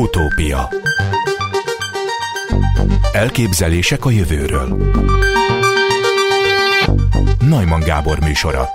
[0.00, 0.68] Utópia.
[3.12, 4.92] Elképzelések a jövőről.
[7.38, 8.68] Najman Gábor műsora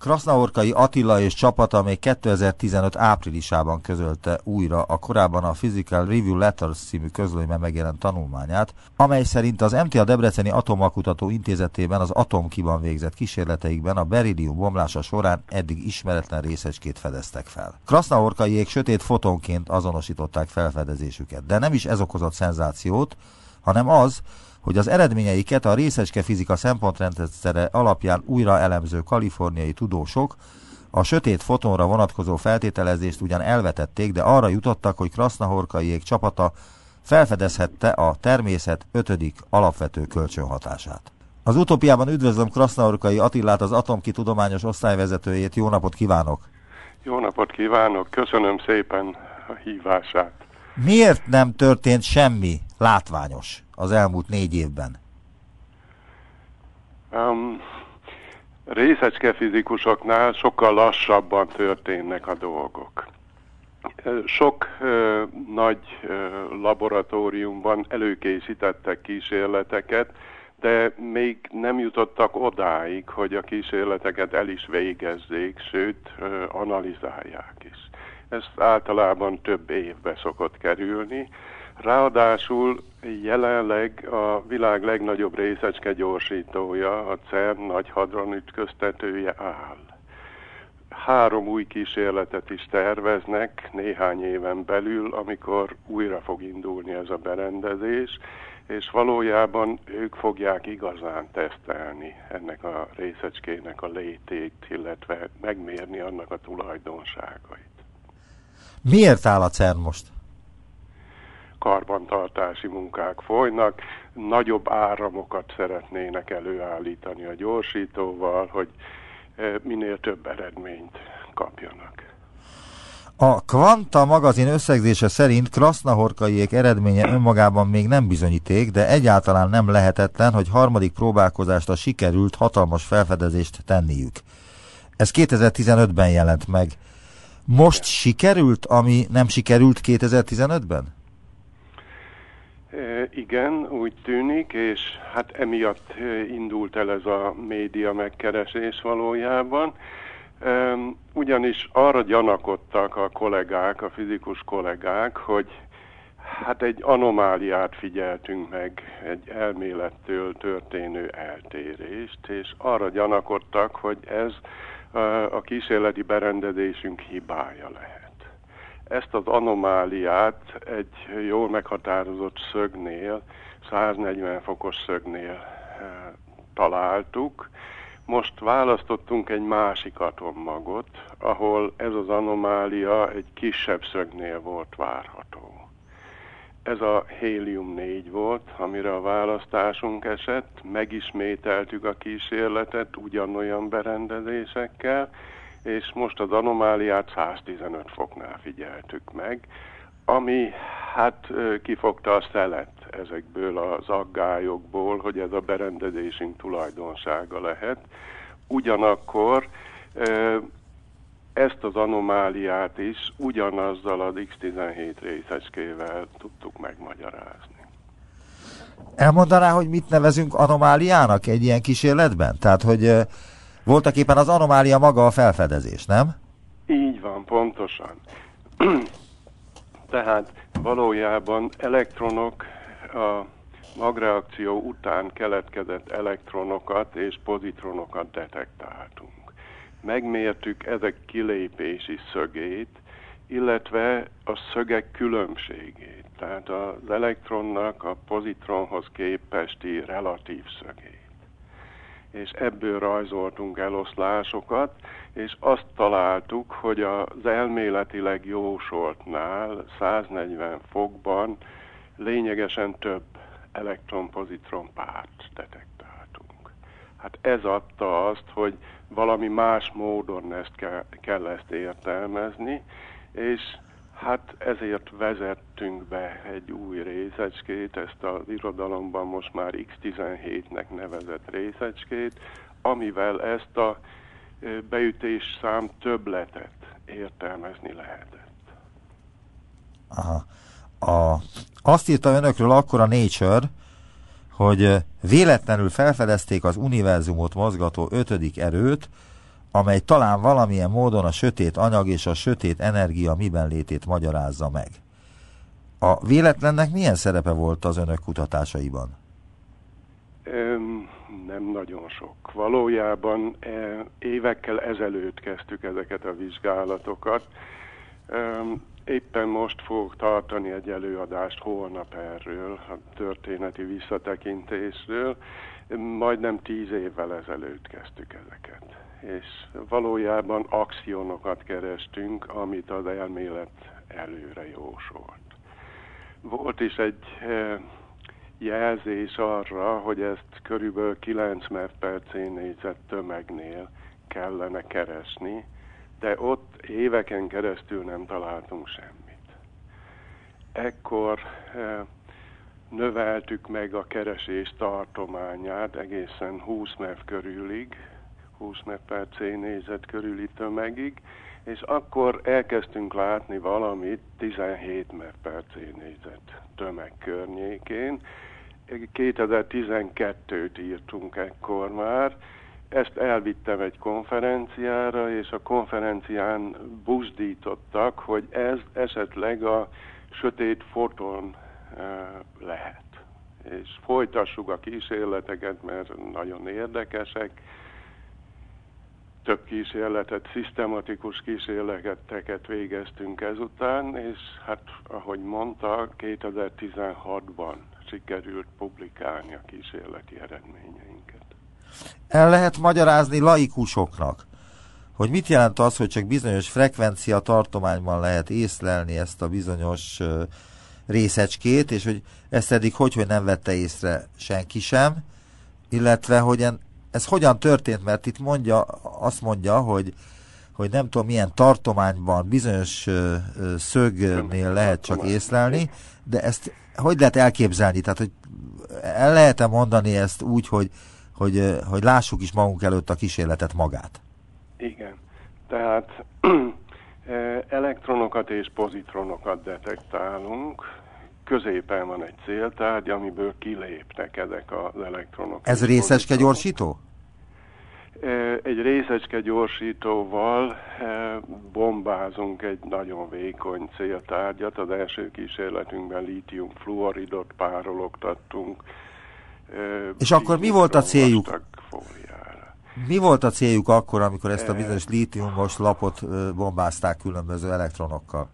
[0.00, 6.78] Krasznaorkai Attila és csapata még 2015 áprilisában közölte újra a korábban a Physical Review Letters
[6.78, 13.96] című közlönyben megjelent tanulmányát, amely szerint az MTA Debreceni Atomalkutató Intézetében az atomkiban végzett kísérleteikben
[13.96, 17.80] a berillium bomlása során eddig ismeretlen részecskét fedeztek fel.
[17.86, 23.16] Krasznaorkaiék sötét fotonként azonosították felfedezésüket, de nem is ez okozott szenzációt,
[23.60, 24.20] hanem az,
[24.60, 30.34] hogy az eredményeiket a részecske fizika szempontrendszere alapján újra elemző kaliforniai tudósok
[30.90, 36.52] a sötét fotonra vonatkozó feltételezést ugyan elvetették, de arra jutottak, hogy Krasznahorkaiék csapata
[37.02, 41.12] felfedezhette a természet ötödik alapvető kölcsönhatását.
[41.42, 45.54] Az utópiában üdvözlöm Krasznahorkai Attillát, az Atomki tudományos osztályvezetőjét.
[45.54, 46.40] Jó napot kívánok!
[47.02, 48.10] Jó napot kívánok!
[48.10, 49.16] Köszönöm szépen
[49.48, 50.32] a hívását!
[50.74, 54.96] Miért nem történt semmi látványos az elmúlt négy évben?
[57.12, 57.60] Um,
[58.64, 59.34] részecske
[60.32, 63.06] sokkal lassabban történnek a dolgok.
[64.24, 65.22] Sok ö,
[65.54, 66.28] nagy ö,
[66.62, 70.12] laboratóriumban előkészítettek kísérleteket,
[70.60, 77.90] de még nem jutottak odáig, hogy a kísérleteket el is végezzék, sőt, ö, analizálják is.
[78.28, 81.28] Ez általában több évbe szokott kerülni.
[81.82, 82.82] Ráadásul
[83.22, 89.98] jelenleg a világ legnagyobb részecske gyorsítója, a CERN nagy hadron ütköztetője áll.
[90.88, 98.18] Három új kísérletet is terveznek néhány éven belül, amikor újra fog indulni ez a berendezés,
[98.66, 106.38] és valójában ők fogják igazán tesztelni ennek a részecskének a létét, illetve megmérni annak a
[106.38, 107.68] tulajdonságait.
[108.82, 110.06] Miért áll a CERN most?
[111.60, 113.80] Karbantartási munkák folynak,
[114.12, 118.68] nagyobb áramokat szeretnének előállítani a gyorsítóval, hogy
[119.62, 120.98] minél több eredményt
[121.34, 122.08] kapjanak.
[123.16, 130.32] A Kvanta magazin összegzése szerint Krasznahorkaiék eredménye önmagában még nem bizonyíték, de egyáltalán nem lehetetlen,
[130.32, 134.12] hogy harmadik próbálkozást a sikerült hatalmas felfedezést tenniük.
[134.96, 136.68] Ez 2015-ben jelent meg.
[137.44, 140.98] Most sikerült, ami nem sikerült 2015-ben?
[143.10, 144.80] Igen, úgy tűnik, és
[145.12, 145.94] hát emiatt
[146.28, 149.72] indult el ez a média megkeresés valójában.
[151.12, 155.46] Ugyanis arra gyanakodtak a kollégák, a fizikus kollégák, hogy
[156.44, 164.32] hát egy anomáliát figyeltünk meg, egy elmélettől történő eltérést, és arra gyanakodtak, hogy ez
[165.30, 167.99] a kísérleti berendezésünk hibája lehet.
[168.90, 173.22] Ezt az anomáliát egy jól meghatározott szögnél,
[173.70, 176.12] 140 fokos szögnél e,
[176.54, 177.50] találtuk.
[178.06, 185.68] Most választottunk egy másik atommagot, ahol ez az anomália egy kisebb szögnél volt várható.
[186.62, 195.10] Ez a hélium-4 volt, amire a választásunk esett, megismételtük a kísérletet ugyanolyan berendezésekkel,
[195.62, 199.46] és most az anomáliát 115 foknál figyeltük meg,
[200.04, 200.50] ami
[200.94, 201.26] hát
[201.62, 207.78] kifogta a szelet ezekből az aggályokból, hogy ez a berendezésünk tulajdonsága lehet.
[208.46, 209.48] Ugyanakkor
[211.32, 217.58] ezt az anomáliát is ugyanazzal az X17 részecskével tudtuk megmagyarázni.
[218.94, 222.36] Elmondaná, hogy mit nevezünk anomáliának egy ilyen kísérletben?
[222.38, 222.92] Tehát, hogy
[223.64, 226.14] voltak éppen az anomália maga a felfedezés, nem?
[226.66, 227.94] Így van, pontosan.
[229.90, 230.32] Tehát
[230.62, 232.44] valójában elektronok
[232.92, 233.24] a
[233.78, 239.32] magreakció után keletkezett elektronokat és pozitronokat detektáltunk.
[239.82, 242.78] Megmértük ezek kilépési szögét,
[243.26, 251.09] illetve a szögek különbségét, tehát az elektronnak a pozitronhoz képesti relatív szögét
[252.10, 254.72] és ebből rajzoltunk eloszlásokat,
[255.12, 261.36] és azt találtuk, hogy az elméletileg jósoltnál 140 fokban
[261.96, 263.02] lényegesen több
[263.52, 266.52] elektron-pozitron párt detektáltunk.
[266.96, 268.54] Hát ez adta azt, hogy
[268.88, 272.62] valami más módon ezt kell, kell ezt értelmezni,
[273.12, 273.40] és
[274.00, 282.20] Hát ezért vezettünk be egy új részecskét, ezt az irodalomban most már X17-nek nevezett részecskét,
[282.62, 283.80] amivel ezt a
[284.68, 286.50] beütés szám többletet
[286.84, 288.52] értelmezni lehetett.
[289.88, 290.24] Aha.
[290.92, 291.22] A,
[291.62, 293.50] azt írta önökről akkor a Nature,
[294.30, 298.88] hogy véletlenül felfedezték az univerzumot mozgató ötödik erőt,
[299.50, 304.68] amely talán valamilyen módon a sötét anyag és a sötét energia miben létét magyarázza meg.
[305.78, 308.96] A véletlennek milyen szerepe volt az önök kutatásaiban?
[310.22, 310.88] Öm,
[311.26, 312.32] nem nagyon sok.
[312.32, 317.26] Valójában e, évekkel ezelőtt kezdtük ezeket a vizsgálatokat.
[318.06, 325.16] Öm, éppen most fogok tartani egy előadást holnap erről, a történeti visszatekintésről.
[325.76, 328.79] Majdnem tíz évvel ezelőtt kezdtük ezeket.
[329.00, 329.26] És
[329.68, 335.20] valójában akciónokat kerestünk, amit az elmélet előre jósolt.
[336.20, 337.60] Volt is egy e,
[338.38, 343.70] jelzés arra, hogy ezt körülbelül 9 MF per négyzet tömegnél
[344.08, 345.44] kellene keresni,
[346.00, 349.28] de ott éveken keresztül nem találtunk semmit.
[350.52, 351.20] Ekkor
[351.54, 351.84] e,
[352.68, 357.76] növeltük meg a keresés tartományát egészen 20 MF körülig,
[358.40, 361.00] 20 MF per négyzet körüli tömegig,
[361.44, 368.00] és akkor elkezdtünk látni valamit 17 MF per négyzet tömeg környékén.
[368.94, 372.16] 2012-t írtunk ekkor már,
[372.70, 379.68] ezt elvittem egy konferenciára, és a konferencián buzdítottak, hogy ez esetleg a
[380.10, 381.36] sötét foton
[382.40, 382.82] lehet.
[383.42, 387.30] És folytassuk a kísérleteket, mert nagyon érdekesek.
[389.24, 397.54] Több kísérletet, szisztematikus kísérleteket végeztünk ezután, és hát, ahogy mondta, 2016-ban
[397.88, 401.24] sikerült publikálni a kísérleti eredményeinket.
[402.08, 404.26] El lehet magyarázni laikusoknak,
[404.92, 410.00] hogy mit jelent az, hogy csak bizonyos frekvencia tartományban lehet észlelni ezt a bizonyos
[410.86, 414.96] részecskét, és hogy ezt eddig hogy, hogy nem vette észre senki sem,
[415.68, 416.46] illetve hogy
[416.90, 418.60] ez hogyan történt, mert itt mondja,
[419.00, 419.94] azt mondja, hogy,
[420.52, 422.86] hogy nem tudom milyen tartományban bizonyos
[423.56, 425.70] szögnél lehet csak észlelni,
[426.04, 427.80] de ezt hogy lehet elképzelni?
[427.80, 428.10] Tehát, hogy
[428.82, 430.70] el lehet-e mondani ezt úgy, hogy,
[431.14, 434.00] hogy, hogy lássuk is magunk előtt a kísérletet magát?
[434.56, 434.94] Igen.
[435.48, 436.04] Tehát
[437.48, 440.62] elektronokat és pozitronokat detektálunk,
[441.30, 445.40] középen van egy céltárgy, amiből kilépnek ezek az elektronok.
[445.42, 446.78] Ez részecske gyorsító?
[448.42, 450.56] Egy részecske gyorsítóval
[451.52, 454.58] bombázunk egy nagyon vékony céltárgyat.
[454.58, 458.62] Az első kísérletünkben lítium fluoridot párologtattunk.
[459.98, 461.40] És akkor mi volt a céljuk?
[462.86, 466.00] Mi volt a céljuk akkor, amikor ezt a bizonyos lítiumos lapot
[466.34, 468.28] bombázták különböző elektronokkal?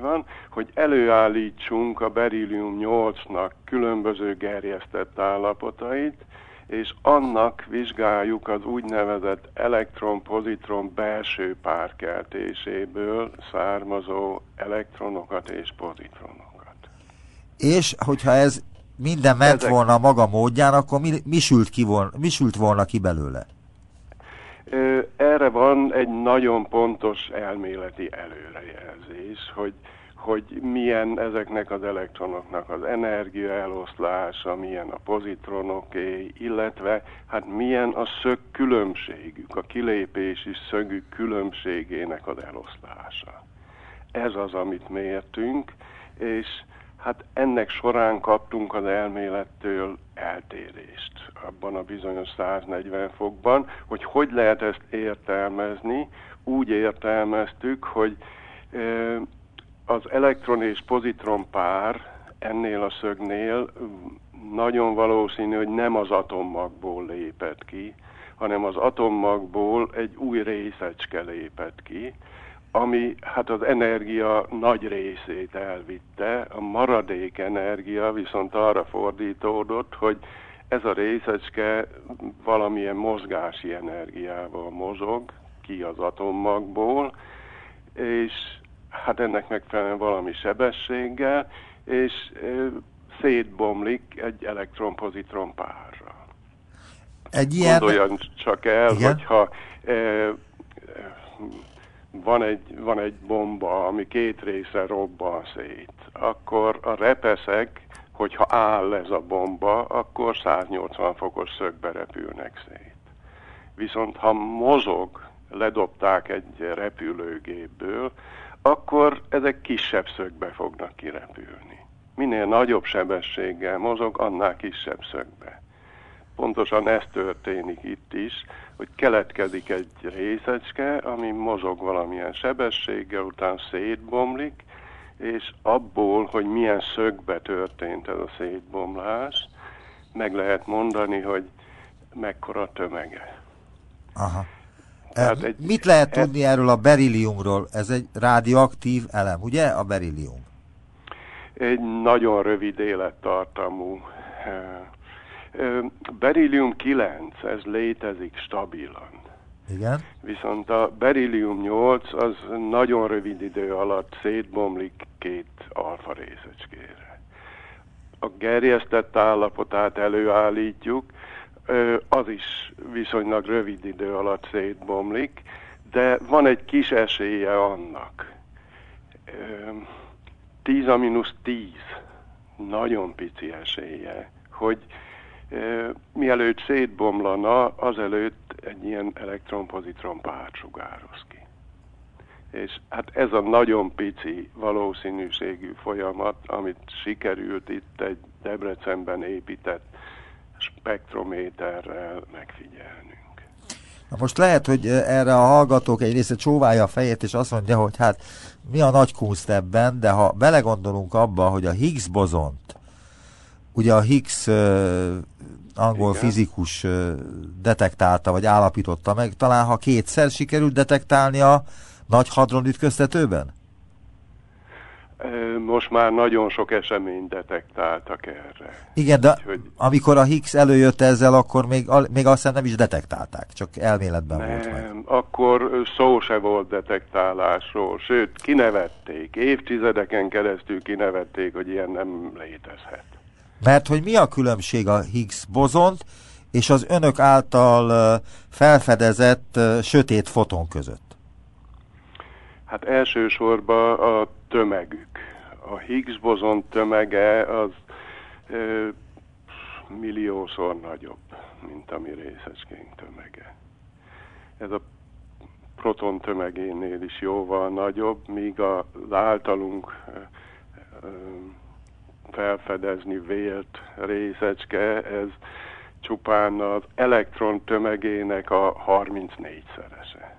[0.00, 6.24] Úgy van, hogy előállítsunk a berillium 8-nak különböző gerjesztett állapotait,
[6.66, 16.76] és annak vizsgáljuk az úgynevezett elektron-pozitron belső párkeltéséből származó elektronokat és pozitronokat.
[17.58, 18.60] És hogyha ez
[18.96, 19.70] minden ment Ezek...
[19.70, 23.46] volna maga módján, akkor mi, mi, sült ki volna, mi sült volna ki belőle?
[25.16, 29.72] Erre van egy nagyon pontos elméleti előrejelzés, hogy
[30.20, 38.06] hogy milyen ezeknek az elektronoknak az energia eloszlása, milyen a pozitronoké, illetve hát milyen a
[38.22, 43.44] szög különbségük, a kilépési szögük különbségének az eloszlása.
[44.12, 45.72] Ez az, amit mértünk,
[46.18, 46.46] és
[47.02, 51.12] hát ennek során kaptunk az elmélettől eltérést
[51.46, 56.08] abban a bizonyos 140 fokban, hogy hogy lehet ezt értelmezni.
[56.44, 58.16] Úgy értelmeztük, hogy
[59.84, 62.00] az elektron és pozitron pár
[62.38, 63.70] ennél a szögnél
[64.52, 67.94] nagyon valószínű, hogy nem az atommagból lépett ki,
[68.34, 72.14] hanem az atommagból egy új részecske lépett ki,
[72.70, 80.18] ami hát az energia nagy részét elvitte, a maradék energia viszont arra fordítódott, hogy
[80.68, 81.86] ez a részecske
[82.44, 87.16] valamilyen mozgási energiával mozog ki az atommagból,
[87.94, 88.32] és
[88.88, 91.50] hát ennek megfelelően valami sebességgel,
[91.84, 92.12] és
[93.20, 96.26] szétbomlik egy elektron-pozitron párra.
[97.30, 97.78] Egy ilyen...
[97.78, 99.12] Gondoljon csak el, Igen?
[99.12, 99.48] hogyha
[99.84, 99.94] e,
[102.10, 108.94] van, egy, van egy bomba, ami két része robban szét, akkor a repeszek, hogyha áll
[108.94, 112.94] ez a bomba, akkor 180 fokos szögbe repülnek szét.
[113.74, 118.12] Viszont ha mozog ledobták egy repülőgépből,
[118.62, 121.86] akkor ezek kisebb szögbe fognak kirepülni.
[122.14, 125.62] Minél nagyobb sebességgel mozog, annál kisebb szögbe.
[126.36, 128.32] Pontosan ez történik itt is,
[128.76, 134.64] hogy keletkezik egy részecske, ami mozog valamilyen sebességgel, után szétbomlik,
[135.16, 139.48] és abból, hogy milyen szögbe történt ez a szétbomlás,
[140.12, 141.48] meg lehet mondani, hogy
[142.14, 143.42] mekkora tömege.
[144.14, 144.44] Aha.
[145.12, 147.68] Tehát egy, Mit lehet ez, tudni erről a berilliumról?
[147.72, 150.46] Ez egy radioaktív elem, ugye, a berillium?
[151.54, 154.00] Egy nagyon rövid élettartamú.
[156.18, 159.20] Berillium 9, ez létezik stabilan.
[159.68, 160.00] Igen.
[160.22, 162.36] Viszont a berillium 8 az
[162.70, 167.20] nagyon rövid idő alatt szétbomlik két alfa részecskére.
[168.18, 171.04] A gerjesztett állapotát előállítjuk,
[172.08, 175.42] az is viszonylag rövid idő alatt szétbomlik,
[175.90, 178.32] de van egy kis esélye annak.
[180.62, 181.68] 10 a mínusz 10,
[182.56, 184.78] nagyon pici esélye, hogy
[186.12, 191.38] mielőtt szétbomlana, azelőtt egy ilyen elektron-pozitron párt sugároz ki.
[192.50, 199.84] És hát ez a nagyon pici valószínűségű folyamat, amit sikerült itt egy Debrecenben épített
[200.58, 203.18] spektrométerrel megfigyelnünk.
[204.10, 207.78] Na most lehet, hogy erre a hallgatók egy része csóválja a fejét, és azt mondja,
[207.78, 208.22] hogy hát
[208.70, 212.76] mi a nagy kunst ebben, de ha belegondolunk abba, hogy a Higgs bozont,
[213.72, 214.46] ugye a Higgs
[215.74, 216.22] angol Igen.
[216.22, 216.86] fizikus
[217.62, 221.62] detektálta, vagy állapította meg, talán ha kétszer sikerült detektálni a
[222.06, 223.58] nagy hadron ütköztetőben?
[225.64, 228.88] most már nagyon sok eseményt detektáltak erre.
[228.94, 229.60] Igen, de Úgyhogy...
[229.76, 234.48] amikor a Higgs előjött ezzel, akkor még, még azt nem is detektálták, csak elméletben nem,
[234.48, 234.92] volt meg.
[235.04, 243.04] akkor szó se volt detektálásról, sőt, kinevették, évtizedeken keresztül kinevették, hogy ilyen nem létezhet.
[243.64, 246.04] Mert hogy mi a különbség a Higgs bozont
[246.50, 251.16] és az önök által felfedezett sötét foton között?
[252.64, 255.18] Hát elsősorban a tömegük.
[255.70, 257.70] A Higgs bozon tömege az
[258.48, 258.88] ö,
[260.00, 261.36] milliószor nagyobb,
[261.68, 263.54] mint a mi részecskénk tömege.
[264.58, 264.80] Ez a
[265.76, 270.18] proton tömegénél is jóval nagyobb, míg az általunk ö,
[271.06, 271.08] ö,
[272.32, 275.28] felfedezni vélt részecske, ez
[276.00, 280.38] csupán az elektron tömegének a 34-szerese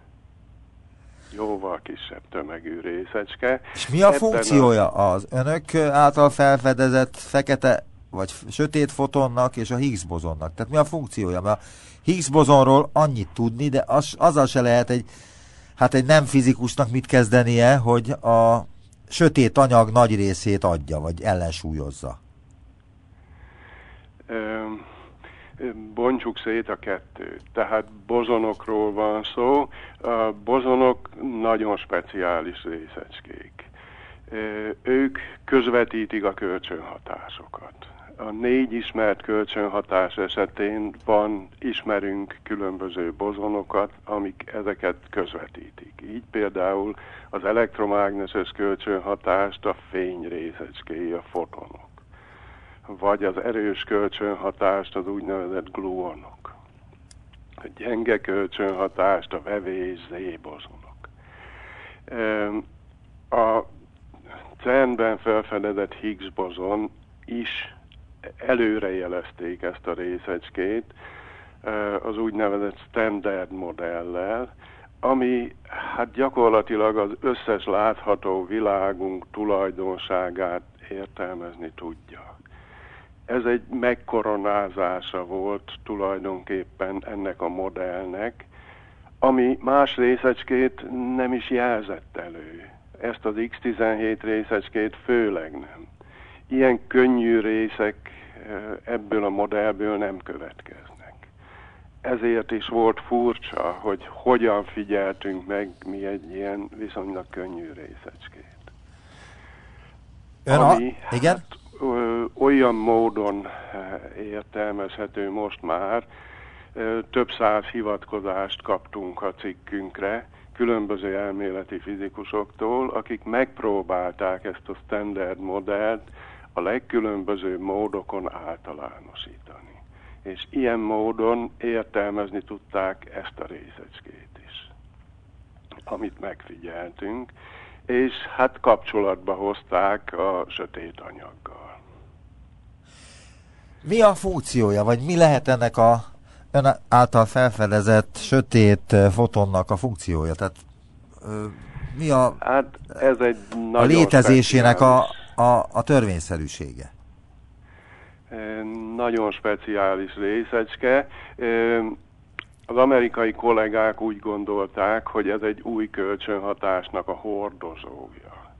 [1.36, 3.62] jóval kisebb tömegű részecske.
[3.74, 5.13] És mi a Ebben funkciója a...
[5.13, 10.53] az önök által felfedezett fekete vagy sötét fotonnak és a Higgs bozonnak?
[10.55, 11.41] Tehát mi a funkciója?
[11.41, 11.63] Mert a
[12.03, 15.05] Higgs bozonról annyit tudni, de az, azzal se lehet egy,
[15.75, 18.67] hát egy nem fizikusnak mit kezdenie, hogy a
[19.12, 22.20] sötét anyag nagy részét adja, vagy ellensúlyozza.
[25.94, 27.41] Bontsuk szét a kettőt.
[27.53, 29.70] Tehát bozonokról van szó.
[30.01, 31.10] A bozonok
[31.41, 33.70] nagyon speciális részecskék.
[34.82, 37.74] Ők közvetítik a kölcsönhatásokat.
[38.27, 46.01] A négy ismert kölcsönhatás esetén van, ismerünk különböző bozonokat, amik ezeket közvetítik.
[46.03, 46.93] Így például
[47.29, 51.89] az elektromágneses kölcsönhatást a fény részecskéi, a fotonok
[52.99, 56.55] vagy az erős kölcsönhatást az úgynevezett gluonok.
[57.55, 61.09] A gyenge kölcsönhatást a vevés zébozonok.
[63.29, 63.65] A
[64.63, 66.89] CERN-ben felfedezett Higgs bozon
[67.25, 67.75] is
[68.37, 70.93] előrejelezték ezt a részecskét
[72.01, 74.55] az úgynevezett standard modellel,
[74.99, 75.55] ami
[75.95, 82.31] hát gyakorlatilag az összes látható világunk tulajdonságát értelmezni tudja
[83.31, 88.45] ez egy megkoronázása volt tulajdonképpen ennek a modellnek,
[89.19, 90.81] ami más részecskét
[91.15, 92.69] nem is jelzett elő.
[93.01, 95.87] Ezt az X17 részecskét főleg nem.
[96.51, 97.96] Ilyen könnyű részek
[98.84, 101.27] ebből a modellből nem következnek.
[102.01, 108.55] Ezért is volt furcsa, hogy hogyan figyeltünk meg mi egy ilyen viszonylag könnyű részecskét.
[110.43, 111.15] Ön Ami, a...
[111.15, 111.36] Igen?
[111.36, 111.60] Hát,
[112.34, 113.48] olyan módon
[114.17, 116.05] értelmezhető most már,
[117.10, 126.01] több száz hivatkozást kaptunk a cikkünkre, különböző elméleti fizikusoktól, akik megpróbálták ezt a standard modellt
[126.53, 129.84] a legkülönbözőbb módokon általánosítani.
[130.24, 134.70] És ilyen módon értelmezni tudták ezt a részecskét is.
[135.84, 137.31] amit megfigyeltünk,
[137.86, 141.79] és hát kapcsolatba hozták a sötét anyaggal.
[143.81, 146.03] Mi a funkciója, vagy mi lehet ennek a
[146.51, 150.34] ön által felfedezett sötét fotonnak a funkciója?
[150.34, 150.55] Tehát
[151.98, 153.38] mi a, hát ez egy
[153.74, 155.05] a létezésének a,
[155.41, 156.91] a, a törvényszerűsége?
[158.95, 161.07] Nagyon speciális részecske.
[162.65, 168.53] Az amerikai kollégák úgy gondolták, hogy ez egy új kölcsönhatásnak a hordozója.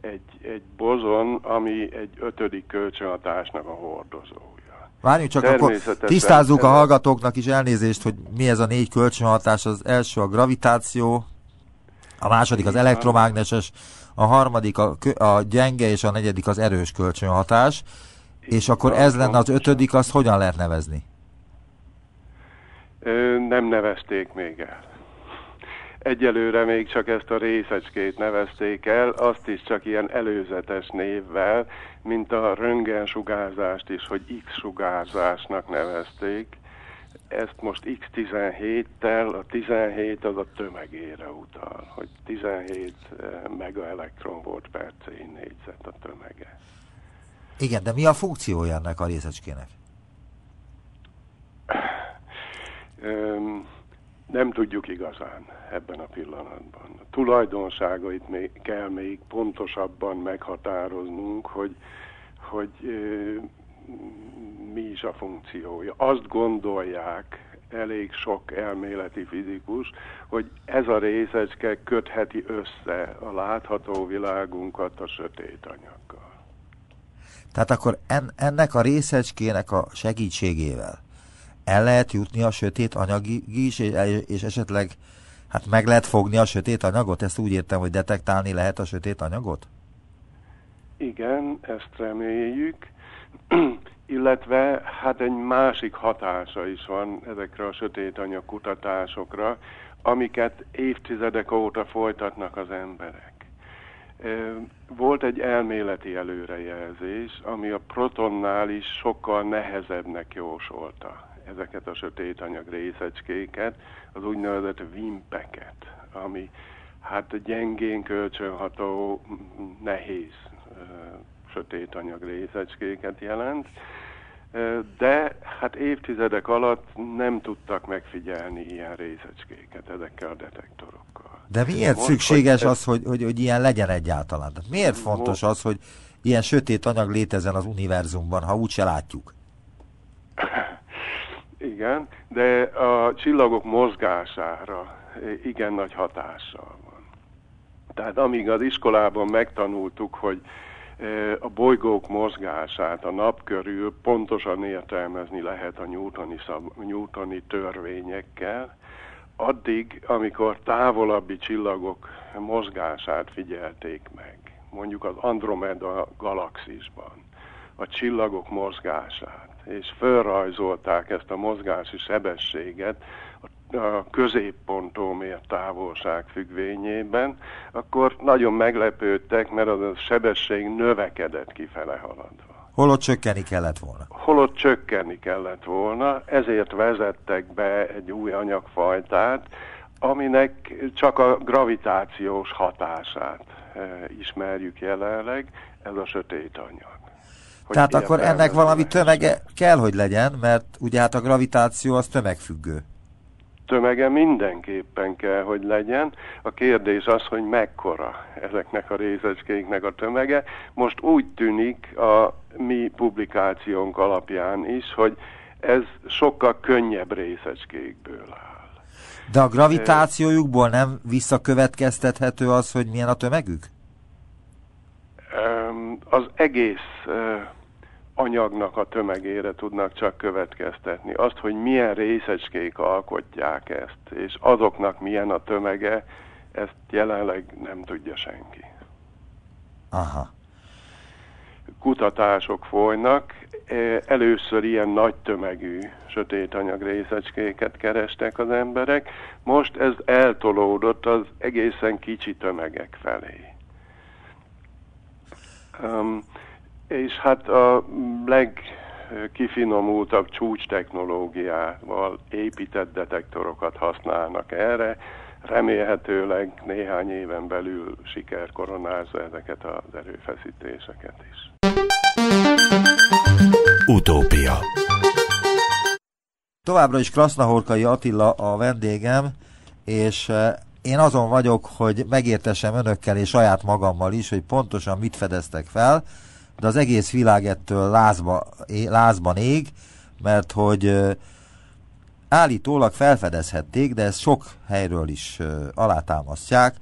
[0.00, 4.90] Egy, egy bozon, ami egy ötödik kölcsönhatásnak a hordozója.
[5.00, 9.66] Várjunk csak, akkor tisztázzuk a hallgatóknak is elnézést, hogy mi ez a négy kölcsönhatás.
[9.66, 11.24] Az első a gravitáció,
[12.18, 13.72] a második az elektromágneses,
[14.20, 17.82] a harmadik a, a gyenge, és a negyedik az erős kölcsönhatás.
[18.40, 21.04] És akkor ez lenne az ötödik, azt hogyan lehet nevezni?
[23.48, 24.80] nem nevezték még el.
[25.98, 31.66] Egyelőre még csak ezt a részecskét nevezték el, azt is csak ilyen előzetes névvel,
[32.02, 36.46] mint a röntgensugárzást is, hogy X-sugárzásnak nevezték.
[37.30, 42.94] Ezt most X17-tel, a 17 az a tömegére utal, hogy 17
[43.58, 46.58] megaelektron volt per C négyzet a tömege.
[47.58, 49.68] Igen, de mi a funkciója ennek a részecskének?
[54.26, 56.90] nem tudjuk igazán ebben a pillanatban.
[56.98, 61.76] A tulajdonságait még, kell még pontosabban meghatároznunk, hogy,
[62.36, 62.70] hogy
[64.74, 65.94] mi is a funkciója.
[65.96, 69.90] Azt gondolják elég sok elméleti fizikus,
[70.26, 76.32] hogy ez a részecske kötheti össze a látható világunkat a sötét anyaggal.
[77.52, 80.98] Tehát akkor en, ennek a részecskének a segítségével
[81.70, 83.78] el lehet jutni a sötét anyagig is,
[84.26, 84.90] és esetleg
[85.48, 87.22] hát meg lehet fogni a sötét anyagot?
[87.22, 89.66] Ezt úgy értem, hogy detektálni lehet a sötét anyagot?
[90.96, 92.76] Igen, ezt reméljük.
[94.06, 99.58] Illetve hát egy másik hatása is van ezekre a sötét anyag kutatásokra,
[100.02, 103.32] amiket évtizedek óta folytatnak az emberek.
[104.88, 112.68] Volt egy elméleti előrejelzés, ami a protonnál is sokkal nehezebbnek jósolta ezeket a sötét anyag
[112.68, 113.74] részecskéket,
[114.12, 116.50] az úgynevezett vimpeket, ami
[117.00, 119.20] hát gyengén kölcsönható,
[119.82, 120.32] nehéz
[121.52, 123.66] sötét anyag részecskéket jelent,
[124.98, 126.86] de hát évtizedek alatt
[127.16, 131.44] nem tudtak megfigyelni ilyen részecskéket ezekkel a detektorokkal.
[131.48, 134.52] De miért Most, szükséges hogy az, hogy, hogy, hogy ilyen legyen egyáltalán?
[134.52, 135.78] Tehát miért fontos az, hogy
[136.22, 139.34] ilyen sötét anyag létezzen az univerzumban, ha úgyse látjuk?
[141.58, 144.96] Igen, de a csillagok mozgására
[145.44, 147.04] igen nagy hatással van.
[147.94, 150.48] Tehát amíg az iskolában megtanultuk, hogy e,
[151.38, 158.76] a bolygók mozgását a nap körül pontosan értelmezni lehet a newtoni, szab, newtoni törvényekkel,
[159.36, 162.08] addig, amikor távolabbi csillagok
[162.38, 164.38] mozgását figyelték meg,
[164.70, 167.24] mondjuk az Andromeda galaxisban,
[167.76, 173.04] a csillagok mozgását, és felrajzolták ezt a mozgási sebességet
[173.72, 177.38] a középponttól mért távolság függvényében,
[177.72, 182.68] akkor nagyon meglepődtek, mert az a sebesség növekedett kifele haladva.
[182.72, 184.06] Holott csökkenni kellett volna.
[184.08, 189.46] Holott csökkenni kellett volna, ezért vezettek be egy új anyagfajtát,
[189.98, 193.80] aminek csak a gravitációs hatását e,
[194.18, 195.50] ismerjük jelenleg,
[195.82, 196.98] ez a sötét anyag.
[197.68, 202.84] Tehát akkor ennek valami tömege kell, hogy legyen, mert ugye hát a gravitáció az tömegfüggő.
[203.70, 206.12] Tömege mindenképpen kell, hogy legyen.
[206.42, 210.44] A kérdés az, hogy mekkora ezeknek a részecskéknek a tömege.
[210.74, 215.16] Most úgy tűnik a mi publikációnk alapján is, hogy
[215.60, 218.68] ez sokkal könnyebb részecskékből áll.
[219.32, 223.66] De a gravitációjukból nem visszakövetkeztethető az, hogy milyen a tömegük?
[226.04, 227.04] Az egész
[228.20, 231.12] anyagnak a tömegére tudnak csak következtetni.
[231.12, 236.04] Azt, hogy milyen részecskék alkotják ezt, és azoknak milyen a tömege,
[236.52, 238.64] ezt jelenleg nem tudja senki.
[239.90, 240.30] Aha.
[241.78, 243.34] Kutatások folynak,
[243.66, 249.10] e, először ilyen nagy tömegű sötét anyag részecskéket kerestek az emberek,
[249.42, 253.54] most ez eltolódott az egészen kicsi tömegek felé.
[255.82, 256.22] Um,
[256.90, 257.84] és hát a
[258.26, 264.96] legkifinomultabb csúcs technológiával épített detektorokat használnak erre.
[265.42, 271.50] remélhetőleg néhány éven belül siker koronázza ezeket az erőfeszítéseket is.
[273.86, 274.58] Utópia
[276.62, 279.28] Továbbra is Krasznahorkai Attila a vendégem,
[279.84, 285.16] és eh, én azon vagyok, hogy megértesem önökkel és saját magammal is, hogy pontosan mit
[285.16, 286.04] fedeztek fel,
[286.60, 288.46] de az egész világ ettől lázba,
[288.86, 289.68] lázban ég,
[290.22, 291.16] mert hogy
[292.28, 295.38] állítólag felfedezhették, de ezt sok helyről is
[295.74, 296.76] alátámasztják,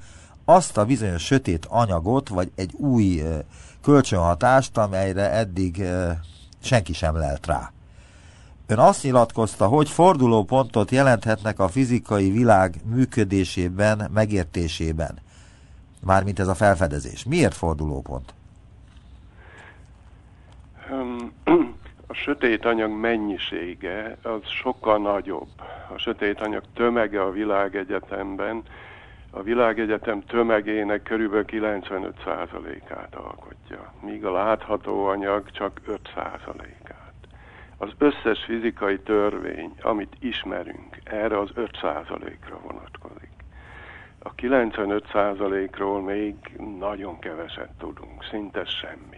[0.45, 3.23] azt a bizonyos sötét anyagot, vagy egy új
[3.83, 5.85] kölcsönhatást, amelyre eddig
[6.61, 7.73] senki sem lelt rá.
[8.67, 15.19] Ön azt nyilatkozta, hogy fordulópontot jelenthetnek a fizikai világ működésében, megértésében.
[16.01, 17.25] Mármint ez a felfedezés.
[17.25, 18.35] Miért fordulópont?
[22.07, 25.49] A sötét anyag mennyisége az sokkal nagyobb.
[25.95, 28.63] A sötét anyag tömege a világegyetemben,
[29.31, 37.15] a világegyetem tömegének körülbelül 95%-át alkotja, míg a látható anyag csak 5%-át.
[37.77, 43.31] Az összes fizikai törvény, amit ismerünk, erre az 5%-ra vonatkozik.
[44.19, 46.35] A 95%-ról még
[46.79, 49.18] nagyon keveset tudunk, szinte semmit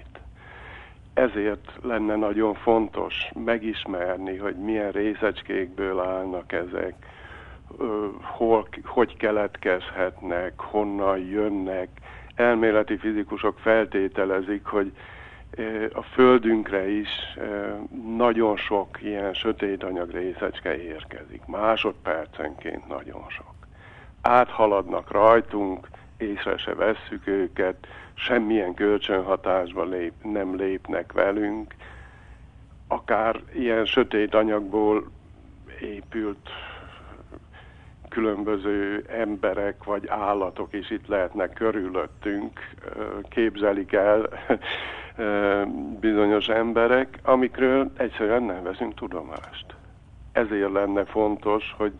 [1.14, 6.94] ezért lenne nagyon fontos megismerni, hogy milyen részecskékből állnak ezek,
[8.22, 11.88] hol, hogy keletkezhetnek, honnan jönnek.
[12.34, 14.92] Elméleti fizikusok feltételezik, hogy
[15.92, 17.08] a Földünkre is
[18.16, 23.54] nagyon sok ilyen sötét anyag részecske érkezik, másodpercenként nagyon sok.
[24.22, 25.88] Áthaladnak rajtunk,
[26.20, 31.74] észre se vesszük őket, semmilyen kölcsönhatásba lép, nem lépnek velünk,
[32.88, 35.10] akár ilyen sötét anyagból
[35.80, 36.50] épült
[38.08, 42.60] különböző emberek vagy állatok is itt lehetnek körülöttünk,
[43.28, 44.28] képzelik el
[46.00, 49.66] bizonyos emberek, amikről egyszerűen nem veszünk tudomást.
[50.32, 51.92] Ezért lenne fontos, hogy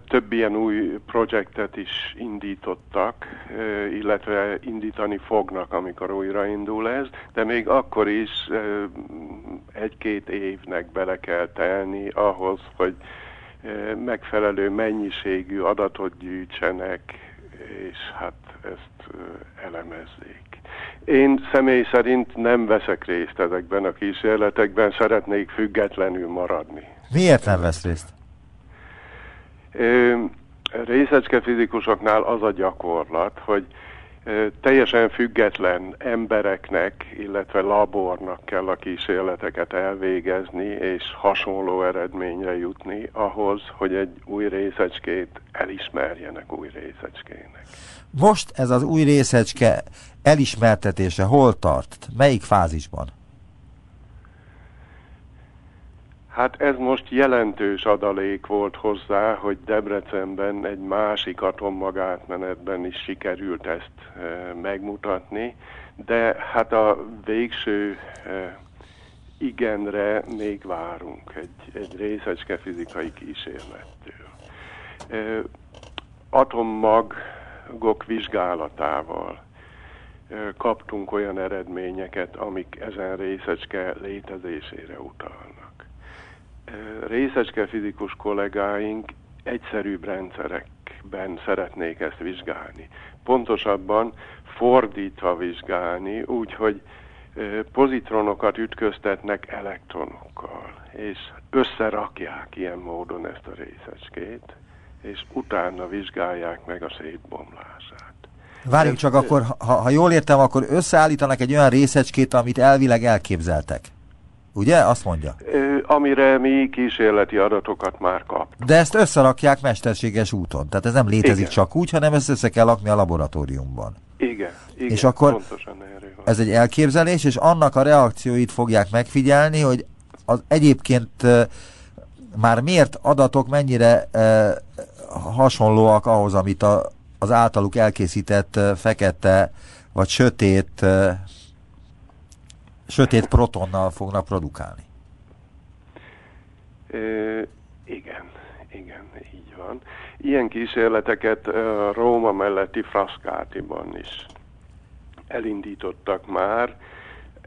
[0.08, 3.26] több ilyen új projektet is indítottak,
[3.92, 8.30] illetve indítani fognak, amikor újraindul ez, de még akkor is
[9.74, 12.96] egy-két évnek bele kell telni ahhoz, hogy
[14.06, 17.02] megfelelő mennyiségű adatot gyűjtsenek,
[17.90, 19.16] és hát ezt
[19.66, 20.44] elemezzék.
[21.06, 26.95] Én személy szerint nem veszek részt ezekben a kísérletekben, szeretnék függetlenül maradni.
[27.14, 28.14] Miért nem vesz részt?
[30.86, 33.66] Részecske fizikusoknál az a gyakorlat, hogy
[34.62, 43.94] teljesen független embereknek, illetve labornak kell a kísérleteket elvégezni, és hasonló eredményre jutni ahhoz, hogy
[43.94, 47.66] egy új részecskét elismerjenek új részecskének.
[48.10, 49.84] Most ez az új részecske
[50.24, 52.08] elismertetése hol tart?
[52.18, 53.08] Melyik fázisban?
[56.36, 63.92] Hát ez most jelentős adalék volt hozzá, hogy Debrecenben egy másik atommagátmenetben is sikerült ezt
[64.18, 65.56] e, megmutatni,
[66.06, 68.60] de hát a végső e,
[69.38, 74.28] igenre még várunk egy, egy részecske fizikai kísérlettől.
[75.10, 75.42] E,
[76.30, 79.44] atommagok vizsgálatával
[80.58, 85.75] kaptunk olyan eredményeket, amik ezen részecske létezésére utalnak.
[87.08, 89.12] Részecske fizikus kollégáink
[89.44, 92.90] egyszerűbb rendszerekben szeretnék ezt vizsgálni.
[93.24, 94.14] Pontosabban
[94.58, 96.82] fordítva vizsgálni, úgyhogy
[97.72, 101.18] pozitronokat ütköztetnek elektronokkal, és
[101.50, 104.56] összerakják ilyen módon ezt a részecskét,
[105.02, 108.14] és utána vizsgálják meg a szétbomlását.
[108.64, 113.80] Várjunk csak akkor, ha, ha jól értem, akkor összeállítanak egy olyan részecskét, amit elvileg elképzeltek.
[114.54, 114.78] Ugye?
[114.78, 115.36] Azt mondja.
[115.46, 118.48] Ö, amire mi kísérleti adatokat már kap.
[118.66, 120.70] De ezt összerakják mesterséges úton.
[120.70, 121.52] Tehát ez nem létezik igen.
[121.52, 123.96] csak úgy, hanem ezt össze kell lakni a laboratóriumban.
[124.18, 125.76] Igen, igen és akkor pontosan
[126.26, 129.86] ez egy elképzelés, és annak a reakcióit fogják megfigyelni, hogy
[130.26, 131.10] az egyébként
[132.36, 134.10] már miért adatok mennyire
[135.36, 139.52] hasonlóak ahhoz, amit a, az általuk elkészített fekete
[139.94, 140.86] vagy sötét
[142.88, 144.85] sötét protonnal fognak produkálni.
[147.84, 148.32] Igen,
[148.72, 149.04] igen,
[149.34, 149.80] így van.
[150.18, 151.48] Ilyen kísérleteket
[151.94, 154.26] Róma melletti Frascatiban is
[155.28, 156.76] elindítottak már.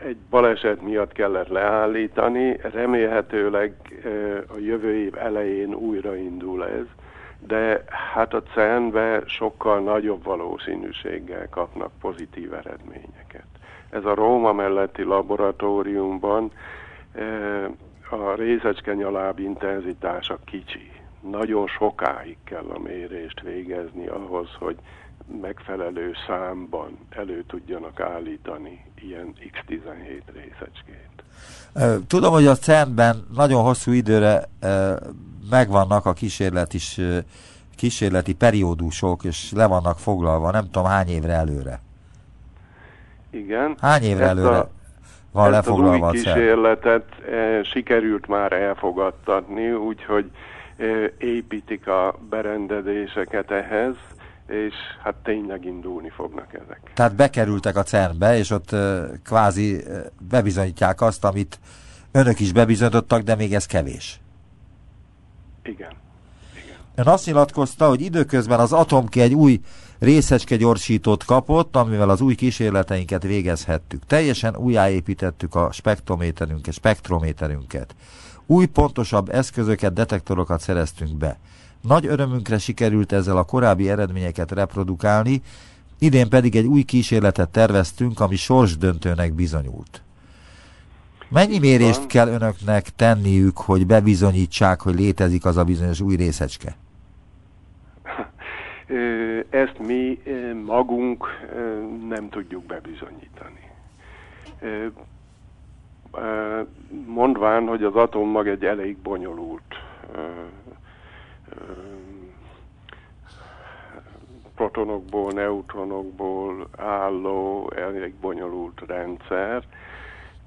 [0.05, 3.75] egy baleset miatt kellett leállítani, remélhetőleg
[4.49, 6.87] a jövő év elején újraindul ez,
[7.39, 13.47] de hát a CERN-be sokkal nagyobb valószínűséggel kapnak pozitív eredményeket.
[13.91, 16.53] Ez a Róma melletti laboratóriumban
[18.11, 20.92] a részecskenyaláb intenzitása kicsi.
[21.31, 24.77] Nagyon sokáig kell a mérést végezni ahhoz, hogy
[25.40, 31.07] megfelelő számban elő tudjanak állítani ilyen X17 részecskét.
[32.07, 34.49] Tudom, hogy a CERN-ben nagyon hosszú időre
[35.51, 37.01] megvannak a kísérlet is,
[37.77, 41.81] kísérleti periódusok, és le vannak foglalva, nem tudom hány évre előre.
[43.31, 43.77] Igen.
[43.81, 44.71] Hány évre ezt előre a,
[45.38, 50.31] van lefoglalva a kísérletet e, sikerült már elfogadtatni, úgyhogy
[50.77, 50.85] e,
[51.18, 53.94] építik a berendezéseket ehhez,
[54.46, 56.81] és hát tényleg indulni fognak ezek.
[56.94, 59.85] Tehát bekerültek a CERN-be, és ott e, kvázi
[60.29, 61.59] bebizonyítják azt, amit
[62.12, 64.20] önök is bebizonyítottak, de még ez kevés.
[65.62, 65.92] Igen.
[66.94, 69.61] Ön azt nyilatkozta, hogy időközben az Atomki egy új
[69.99, 74.07] részecske gyorsítót kapott, amivel az új kísérleteinket végezhettük.
[74.07, 77.95] Teljesen újjáépítettük a spektrométerünket, spektrométerünket.
[78.47, 81.39] Új, pontosabb eszközöket, detektorokat szereztünk be.
[81.81, 85.43] Nagy örömünkre sikerült ezzel a korábbi eredményeket reprodukálni,
[85.99, 90.03] idén pedig egy új kísérletet terveztünk, ami sorsdöntőnek bizonyult.
[91.29, 96.77] Mennyi mérést kell önöknek tenniük, hogy bebizonyítsák, hogy létezik az a bizonyos új részecske?
[99.51, 100.22] Ezt mi
[100.64, 101.27] magunk
[102.09, 103.70] nem tudjuk bebizonyítani.
[107.07, 109.74] Mondván, hogy az atommag egy elég bonyolult
[114.55, 119.62] protonokból, neutronokból álló, elég bonyolult rendszer,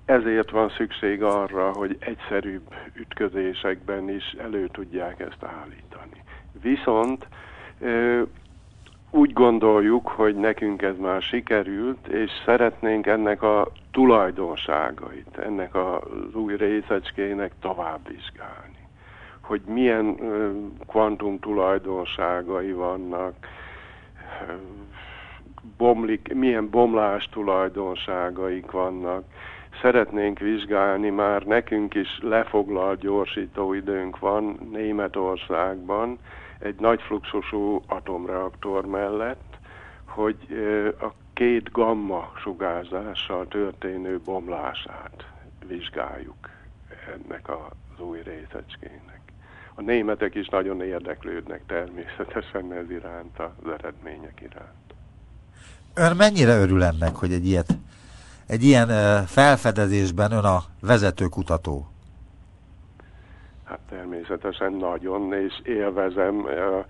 [0.06, 6.24] ezért van szükség arra, hogy egyszerűbb ütközésekben is elő tudják ezt állítani.
[6.62, 7.28] Viszont
[9.12, 16.56] úgy gondoljuk, hogy nekünk ez már sikerült, és szeretnénk ennek a tulajdonságait, ennek az új
[16.56, 18.88] részecskének tovább vizsgálni.
[19.42, 20.16] Hogy milyen
[20.88, 23.34] kvantum tulajdonságai vannak,
[25.78, 29.24] bomlik, milyen bomlás tulajdonságaik vannak,
[29.82, 36.20] szeretnénk vizsgálni, már nekünk is lefoglalt gyorsítóidőnk van Németországban,
[36.62, 39.58] egy nagy fluxusú atomreaktor mellett,
[40.06, 40.38] hogy
[41.02, 45.26] a két gamma sugárzással történő bomlását
[45.68, 46.50] vizsgáljuk
[47.14, 49.20] ennek az új részecskének.
[49.76, 54.94] A németek is nagyon érdeklődnek természetesen ez iránt, az eredmények iránt.
[55.94, 57.78] Ön mennyire örül ennek, hogy egy ilyet
[58.48, 58.88] egy ilyen
[59.26, 61.91] felfedezésben ön a vezető kutató?
[63.72, 66.86] Hát természetesen nagyon, és élvezem a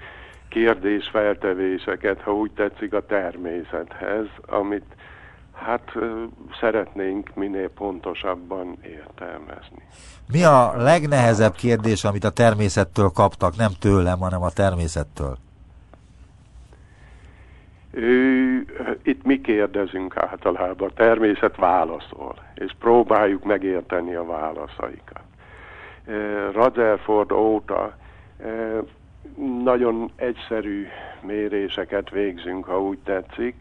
[0.50, 4.96] kérdésfeltevéseket, ha úgy tetszik a természethez, amit
[5.54, 5.92] hát
[6.60, 9.88] szeretnénk minél pontosabban értelmezni.
[10.32, 15.38] Mi a legnehezebb kérdés, amit a természettől kaptak, nem tőlem, hanem a természettől?
[17.92, 18.66] Ő,
[19.04, 25.31] itt mi kérdezünk általában, a természet válaszol, és próbáljuk megérteni a válaszaikat.
[26.54, 27.96] Rutherford óta
[29.64, 30.88] nagyon egyszerű
[31.22, 33.56] méréseket végzünk, ha úgy tetszik.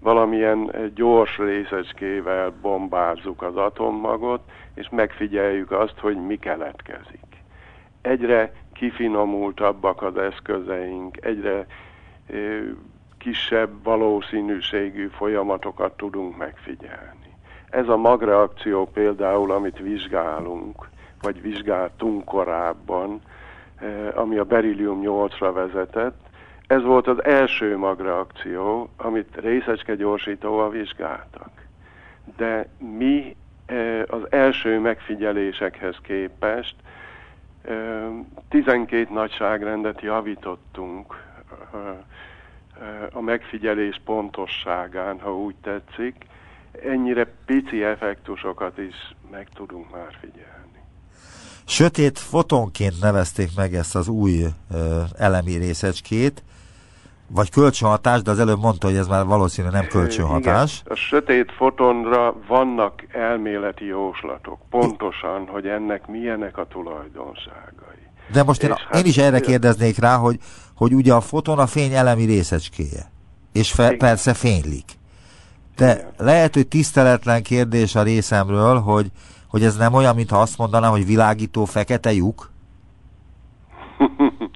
[0.00, 4.40] Valamilyen gyors részecskével bombázzuk az atommagot,
[4.74, 7.24] és megfigyeljük azt, hogy mi keletkezik.
[8.02, 11.66] Egyre kifinomultabbak az eszközeink, egyre
[13.18, 17.34] kisebb valószínűségű folyamatokat tudunk megfigyelni.
[17.70, 20.88] Ez a magreakció például, amit vizsgálunk,
[21.20, 23.20] vagy vizsgáltunk korábban,
[23.76, 26.18] eh, ami a berillium 8-ra vezetett,
[26.66, 31.50] ez volt az első magreakció, amit részecske gyorsítóval vizsgáltak.
[32.36, 33.36] De mi
[33.66, 36.74] eh, az első megfigyelésekhez képest
[38.48, 41.24] 12 eh, nagyságrendet javítottunk
[43.12, 46.26] a megfigyelés pontosságán, ha úgy tetszik,
[46.84, 50.75] ennyire pici effektusokat is meg tudunk már figyelni.
[51.66, 54.44] Sötét fotonként nevezték meg ezt az új
[54.74, 56.42] ö, elemi részecskét,
[57.28, 60.80] vagy kölcsönhatás, de az előbb mondta, hogy ez már valószínűleg nem kölcsönhatás.
[60.80, 68.04] Igen, a sötét fotonra vannak elméleti jóslatok, pontosan, hogy ennek milyenek a tulajdonságai.
[68.32, 70.38] De most én, hát, én is erre kérdeznék rá, hogy
[70.76, 73.10] hogy ugye a foton a fény elemi részecskéje,
[73.52, 74.84] és fe, persze fénylik.
[75.76, 79.06] De lehet, hogy tiszteletlen kérdés a részemről, hogy,
[79.48, 82.50] hogy ez nem olyan, mintha azt mondanám, hogy világító fekete lyuk?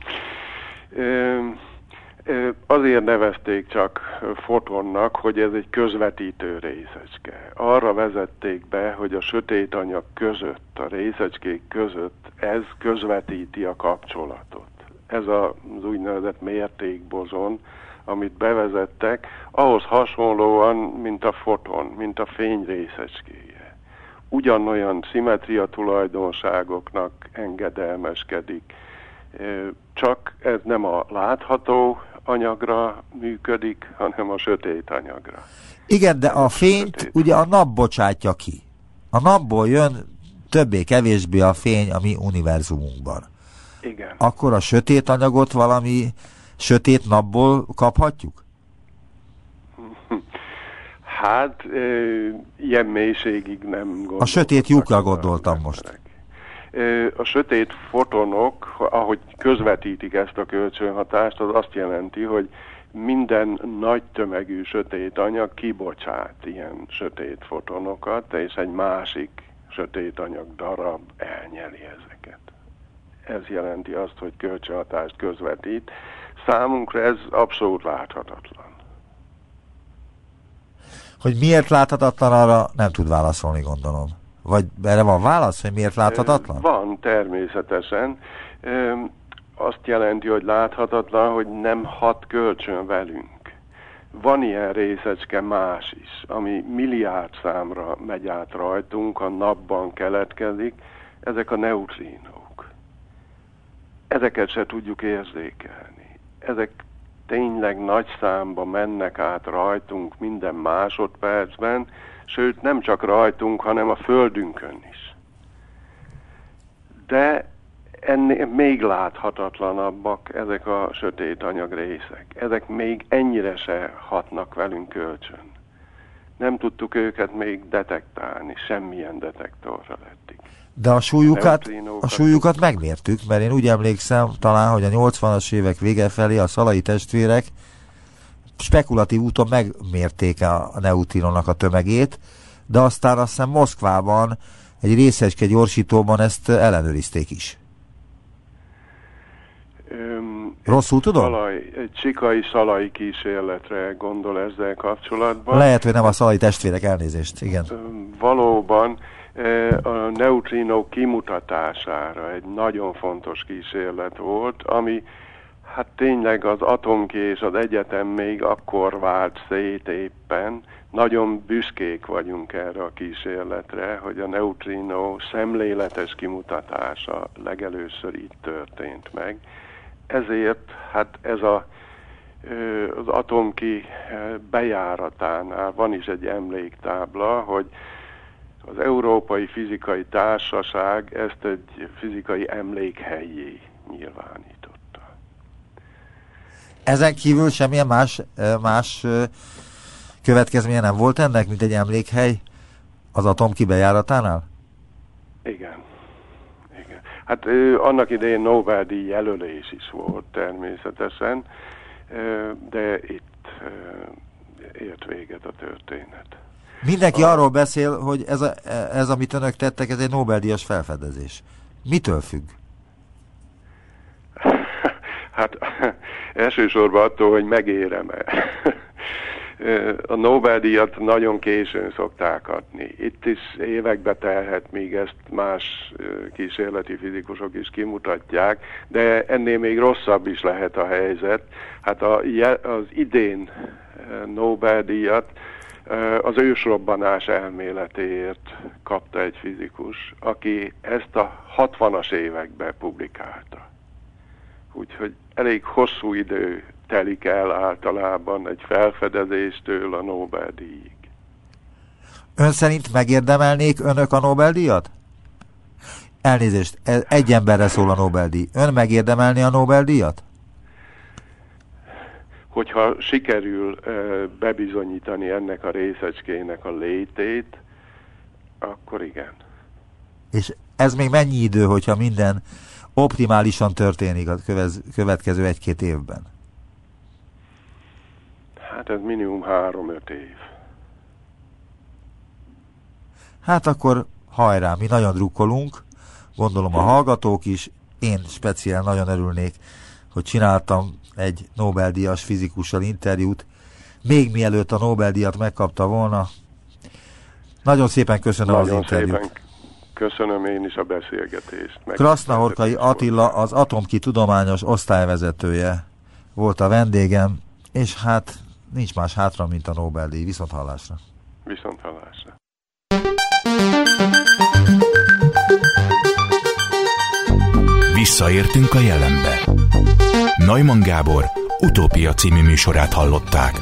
[2.66, 4.00] Azért nevezték csak
[4.44, 7.52] fotonnak, hogy ez egy közvetítő részecske.
[7.54, 14.68] Arra vezették be, hogy a sötét anyag között, a részecskék között ez közvetíti a kapcsolatot.
[15.06, 17.60] Ez az úgynevezett mértékbozon,
[18.04, 23.49] amit bevezettek, ahhoz hasonlóan, mint a foton, mint a fény részecskéje.
[24.32, 28.72] Ugyanolyan szimmetria tulajdonságoknak engedelmeskedik,
[29.92, 35.44] csak ez nem a látható anyagra működik, hanem a sötét anyagra.
[35.86, 37.14] Igen, de a fényt sötét.
[37.14, 38.62] ugye a nap bocsátja ki.
[39.10, 40.18] A napból jön
[40.48, 43.24] többé-kevésbé a fény a mi univerzumunkban.
[43.80, 44.14] Igen.
[44.18, 46.08] Akkor a sötét anyagot valami
[46.56, 48.44] sötét napból kaphatjuk?
[51.20, 51.78] Hát, e,
[52.56, 54.18] ilyen mélységig nem gondoltam.
[54.20, 56.00] A sötét lyukra gondoltam most.
[57.16, 62.48] A sötét fotonok, ahogy közvetítik ezt a kölcsönhatást, az azt jelenti, hogy
[62.92, 69.30] minden nagy tömegű sötét anyag kibocsát ilyen sötét fotonokat, és egy másik
[69.68, 72.38] sötét anyag darab elnyeli ezeket.
[73.26, 75.90] Ez jelenti azt, hogy kölcsönhatást közvetít.
[76.46, 78.69] Számunkra ez abszolút láthatatlan.
[81.20, 84.06] Hogy miért láthatatlan, arra nem tud válaszolni, gondolom.
[84.42, 86.60] Vagy erre van válasz, hogy miért láthatatlan?
[86.60, 88.18] Van, természetesen.
[89.54, 93.28] Azt jelenti, hogy láthatatlan, hogy nem hat kölcsön velünk.
[94.10, 100.74] Van ilyen részecske más is, ami milliárd számra megy át rajtunk, a napban keletkezik,
[101.20, 102.70] ezek a neutrinók.
[104.08, 106.18] Ezeket se tudjuk érzékelni.
[106.38, 106.70] Ezek
[107.30, 111.86] tényleg nagy számba mennek át rajtunk minden másodpercben,
[112.24, 115.14] sőt nem csak rajtunk, hanem a földünkön is.
[117.06, 117.50] De
[118.00, 122.26] ennél még láthatatlanabbak ezek a sötét anyag részek.
[122.34, 125.52] Ezek még ennyire se hatnak velünk kölcsön.
[126.36, 130.40] Nem tudtuk őket még detektálni, semmilyen detektorra lettik.
[130.82, 131.70] De a súlyukat,
[132.00, 136.46] a súlyukat megmértük, mert én úgy emlékszem talán, hogy a 80-as évek vége felé a
[136.46, 137.44] szalai testvérek
[138.58, 142.18] spekulatív úton megmérték a neutrinonnak a tömegét,
[142.66, 144.38] de aztán azt hiszem Moszkvában
[144.82, 147.58] egy részecske gyorsítóban ezt ellenőrizték is.
[149.88, 151.22] Öm, Rosszul tudom?
[151.22, 155.58] Szalai, egy csikai szalai kísérletre gondol ezzel kapcsolatban.
[155.58, 157.64] Lehet, hogy nem a szalai testvérek elnézést, igen.
[157.70, 158.98] Öm, valóban
[159.82, 165.02] a neutrinó kimutatására egy nagyon fontos kísérlet volt, ami
[165.74, 170.62] Hát tényleg az atomki az egyetem még akkor vált szét éppen.
[170.90, 179.38] Nagyon büszkék vagyunk erre a kísérletre, hogy a neutrino szemléletes kimutatása legelőször itt történt meg.
[180.06, 181.66] Ezért hát ez a,
[182.96, 183.84] az atomki
[184.50, 187.66] bejáratánál van is egy emléktábla, hogy
[188.64, 194.60] az Európai Fizikai Társaság ezt egy fizikai emlékhelyé nyilvánít.
[196.84, 198.22] Ezen kívül semmilyen más,
[198.60, 199.06] más
[200.22, 202.40] következménye nem volt ennek, mint egy emlékhely
[203.12, 204.48] az atom kibejáratánál?
[205.42, 205.82] Igen.
[206.86, 207.00] Igen.
[207.24, 207.46] Hát
[207.78, 211.44] annak idején Nobel-díj jelölés is volt természetesen,
[212.70, 213.48] de itt
[214.72, 216.36] ért véget a történet.
[216.86, 217.30] Mindenki a...
[217.30, 218.52] arról beszél, hogy ez, a,
[218.92, 221.42] ez, amit önök tettek, ez egy Nobel-díjas felfedezés.
[221.84, 222.48] Mitől függ?
[225.30, 225.58] Hát
[226.34, 228.24] elsősorban attól, hogy megérem-e.
[230.06, 232.94] A Nobel-díjat nagyon későn szokták adni.
[232.98, 235.92] Itt is évekbe telhet, míg ezt más
[236.32, 241.42] kísérleti fizikusok is kimutatják, de ennél még rosszabb is lehet a helyzet.
[241.80, 242.20] Hát a,
[242.62, 243.50] az idén
[244.34, 245.30] Nobel-díjat
[246.22, 253.68] az ősrobbanás elméletéért kapta egy fizikus, aki ezt a 60-as években publikálta.
[254.72, 260.96] Úgyhogy elég hosszú idő telik el általában egy felfedezéstől a Nobel-díjig.
[262.36, 264.90] Ön szerint megérdemelnék önök a Nobel-díjat?
[266.20, 268.48] Elnézést, e- egy emberre szól a Nobel-díj.
[268.54, 270.22] Ön megérdemelni a Nobel-díjat?
[272.50, 273.78] Hogyha sikerül
[274.38, 277.56] bebizonyítani ennek a részecskének a létét,
[278.58, 279.32] akkor igen.
[280.30, 282.42] És ez még mennyi idő, hogyha minden
[282.94, 284.36] optimálisan történik a
[284.94, 286.22] következő egy-két évben?
[288.70, 290.36] Hát ez minimum három-öt év.
[293.40, 295.84] Hát akkor hajrá, mi nagyon drukkolunk,
[296.36, 299.54] gondolom a hallgatók is, én speciál nagyon örülnék,
[300.12, 303.46] hogy csináltam egy Nobel-díjas fizikussal interjút,
[304.02, 306.28] még mielőtt a Nobel-díjat megkapta volna.
[307.62, 309.22] Nagyon szépen köszönöm nagyon az interjút.
[309.22, 309.30] Szépen
[309.94, 311.80] köszönöm én is a beszélgetést.
[311.84, 315.84] Krasznahorkai Attila az Atomki tudományos osztályvezetője
[316.34, 317.38] volt a vendégem,
[317.72, 318.34] és hát
[318.74, 320.24] nincs más hátra, mint a Nobel-díj.
[320.24, 320.94] Viszont hallásra.
[321.44, 322.38] Viszont hallásra.
[327.94, 329.44] Visszaértünk a jelenbe.
[330.46, 331.24] Neumann Gábor
[331.58, 333.52] utópia című műsorát hallották.